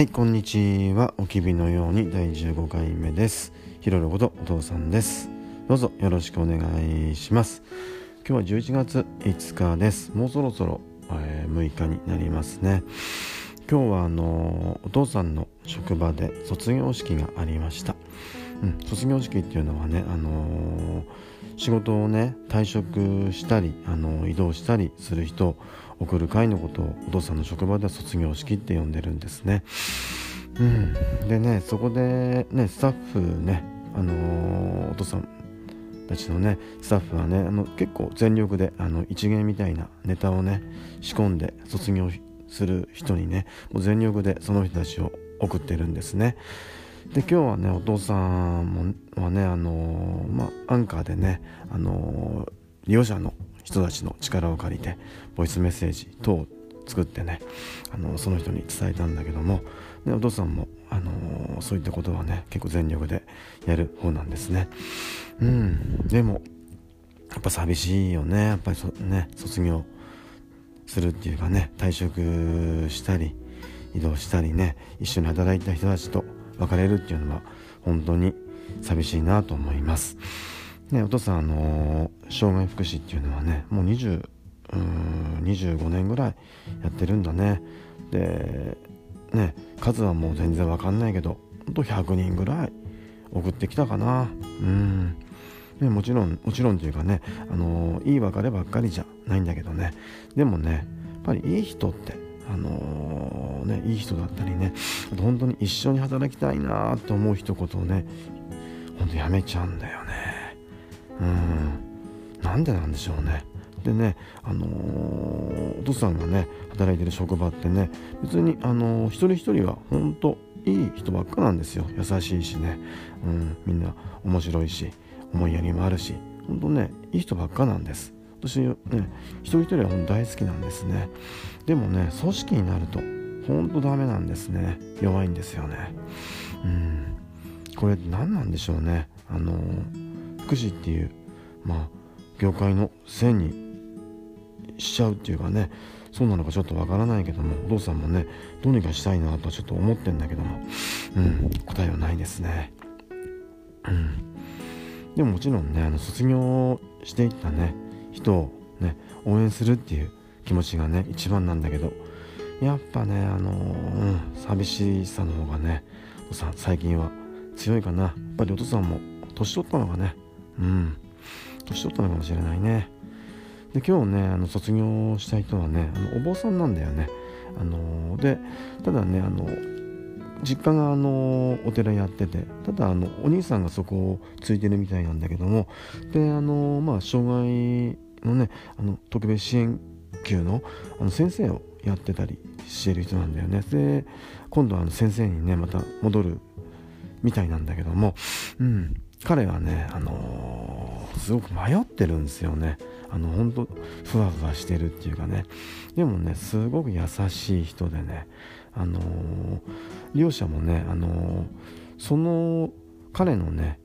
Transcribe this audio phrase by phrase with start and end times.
[0.00, 1.12] はいこんにちは。
[1.18, 3.52] おきびのように第15回目です。
[3.82, 5.28] ひろろことお父さんです。
[5.68, 6.58] どうぞよろしくお願
[7.10, 7.62] いします。
[8.26, 10.10] 今日は11月5日です。
[10.14, 12.82] もうそろそろ、えー、6日になりますね。
[13.70, 17.94] 今日はあのお父さんの職場で卒業式がありました、
[18.62, 21.02] うん、卒業式っていうのはねあのー、
[21.56, 25.56] 仕事をね退職したりあの移動したりする人
[25.98, 29.62] 送る会のことをお父さんの職場では卒業式って呼んでるんですね。
[30.58, 33.62] うん、でねそこでねスタッフね
[33.94, 35.28] あのー、お父さん
[36.08, 40.62] たちのねスタッフはねあの結構全力であの一芸みたいなネタをね
[41.00, 42.10] 仕込んで卒業
[42.48, 46.36] する人にねもう全力でその人たちを送ってるんですね。
[47.12, 52.52] で今日はねお父さんもはねあのー、まあアンカーでねあのー、
[52.86, 54.96] 利用者の人たちの力を借りて
[55.34, 56.46] ボイスメッセージ等を
[56.86, 57.40] 作ってね
[57.92, 59.60] あのその人に伝えたんだけども
[60.06, 63.22] でお父さんも、あのー、そういったことはね結構全力で
[63.66, 64.68] やる方なんですね。
[65.40, 66.06] うん。
[66.06, 66.42] でも
[67.30, 68.46] やっぱ寂しいよね。
[68.46, 69.84] やっぱりそね卒業
[70.86, 73.34] するっていうかね退職したり
[73.94, 76.24] 移動したりね一緒に働いた人たちと
[76.60, 77.42] 別れるっていうのは
[77.82, 78.34] 本当に
[78.82, 80.16] 寂しいなと思います。
[80.90, 84.28] ねお父さんあの障害福祉っていうのはねもう20
[84.72, 84.76] う
[85.42, 86.34] 25年ぐらい
[86.82, 87.60] やってるんだね。
[88.10, 88.76] で
[89.32, 92.72] ね数はもう全然わかんないけどほんと100人ぐらい
[93.32, 94.28] 送ってきたかな。
[94.60, 95.16] うん。
[95.80, 99.92] ね、もちろんもちろんというかね、あのいい別ればっかりじゃないんだけどね。
[100.36, 104.72] でもねやっぱりいい人ってあのー、ねいい人だったりね
[105.20, 108.04] 本当に一緒に働きたいなと思う一言をね
[108.98, 110.56] ほんとやめちゃうんだよね。
[111.20, 112.42] うん。
[112.42, 113.44] なんでなんでしょうね。
[113.84, 117.90] でね、あのー、お父さんがね働いてる職場ってね
[118.22, 121.86] 別に、あのー、一人一人は本当いい人ばっかなんですよ。
[121.96, 122.78] 優しいしね、
[123.24, 124.90] うん、みんな面白いし
[125.32, 126.14] 思いやりもあるし。
[126.46, 128.12] 本当ねいい人ばっかなんです。
[128.40, 128.74] 私ね
[129.42, 131.08] 一人一人は大好きなんですね。
[131.66, 133.00] でもね組織になると
[133.46, 134.78] 本当ダメなんですね。
[135.00, 135.94] 弱いんですよね。
[136.64, 137.16] うん。
[137.76, 139.08] これ何なんでしょうね。
[139.28, 139.58] あの、
[140.44, 141.10] 福祉っていう
[141.64, 141.88] まあ
[142.38, 143.52] 業界のせいに
[144.78, 145.70] しちゃうっていうかね。
[146.12, 148.26] そうなのかちょっとわからないけどもお父さんもね
[148.62, 150.60] どうにかしたいなとちょっと思ってんだけども。
[151.16, 151.50] うん。
[151.66, 152.72] 答えはないですね。
[153.88, 155.14] うん。
[155.16, 157.74] でももちろんねあの卒業していったね。
[158.12, 160.10] 人をね応援するっていう
[160.44, 161.92] 気持ちがね一番なんだけど
[162.60, 165.84] やっぱねあのうん寂しさの方がね
[166.26, 167.10] お父さん最近は
[167.56, 168.04] 強いかな。
[168.04, 168.98] やっぱりお父さんも
[169.34, 170.14] 年取ったのがね。
[170.58, 170.96] うん。
[171.66, 172.88] 年取ったのかもしれないね。
[173.74, 177.08] で今日ねあの卒業した人はねあのお坊さんなんだよね。
[177.60, 178.38] あので
[178.82, 179.46] ただねあの
[180.42, 185.68] 実家があのお寺やっててただあのお兄さんがそこをついてるみたいなんだけども
[186.12, 189.80] であのまあ障害のねあの特別支援
[190.24, 190.62] 級の
[190.98, 193.62] あの先生をやってたりしてる人なんだよね。
[193.70, 194.04] で
[194.50, 196.40] 今度はあの先生にねまた戻る
[197.22, 198.14] みたいなんだけども
[198.58, 198.94] うん。
[199.24, 202.78] 彼はねあの、すごく迷ってるんですよね。
[203.10, 203.68] あの本当
[204.04, 205.44] ふわふわしてるっていうかね。
[205.96, 208.26] でもねすごく優しい人でね
[208.72, 209.60] あのー、
[210.14, 211.46] 利用者もねあの、
[211.98, 212.70] その
[213.12, 213.78] 彼のね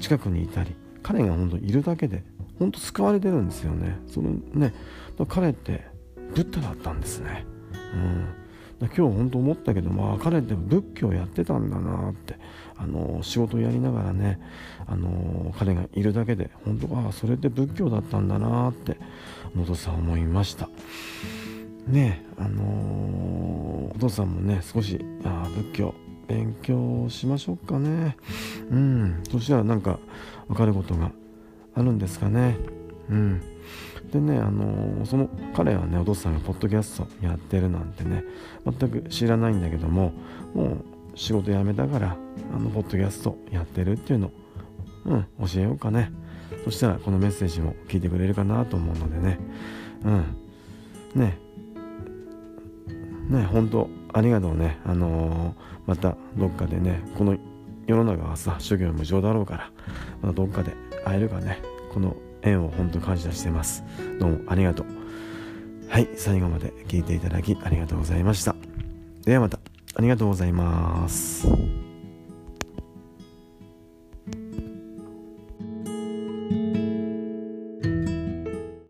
[0.00, 2.24] 近くにいたり彼が本当いるだけで
[2.58, 3.98] 本当救われてるんですよね。
[4.06, 4.72] そのね
[5.28, 5.84] 彼って
[6.34, 7.44] ブッダだったんですね。
[7.94, 8.42] うん。
[8.80, 12.36] 今日本当思ったけどまあ彼って仏教やってたんだなって
[12.76, 14.40] あの仕事やりながらね
[14.86, 18.96] あの彼がいるだけで本当ああそれって仏教だったんだなって
[19.54, 20.68] 野戸さん思いました。
[21.86, 25.94] ねあのお父さんもね少しあ仏教
[26.28, 28.16] 勉強しましょうかね。
[28.70, 29.22] うん。
[29.30, 29.98] そしたらなんか
[30.48, 31.10] 分かることが
[31.74, 32.56] あるんですかね。
[33.10, 33.40] うん。
[34.12, 38.24] でね、あの、その彼はねお父さんがポッドキャストやってるなんてね
[38.64, 40.12] 全く知らないんだけども
[40.54, 40.84] もう
[41.14, 42.16] 仕事辞めたから
[42.54, 44.30] あのポッドキャストやってるっていうの
[45.06, 46.12] うん教えようかね。
[46.64, 49.38] そしたらこのメッセージも聞いてくれるかなと思うのでね。
[50.04, 51.20] うん。
[51.20, 51.38] ね
[53.28, 55.54] ね本当ありがとうねあのー、
[55.86, 57.36] またどっかでねこの
[57.86, 59.70] 世の中はさ諸行無常だろうから
[60.20, 60.72] またどっかで
[61.04, 61.60] 会えるかね
[61.92, 63.84] この縁を本当感謝してます。
[64.18, 64.86] どうもありがとう。
[65.88, 68.56] はい、最後まで聞いていただきありがとうございました。
[69.24, 69.60] ではまた、
[69.94, 71.46] ありがとうございます。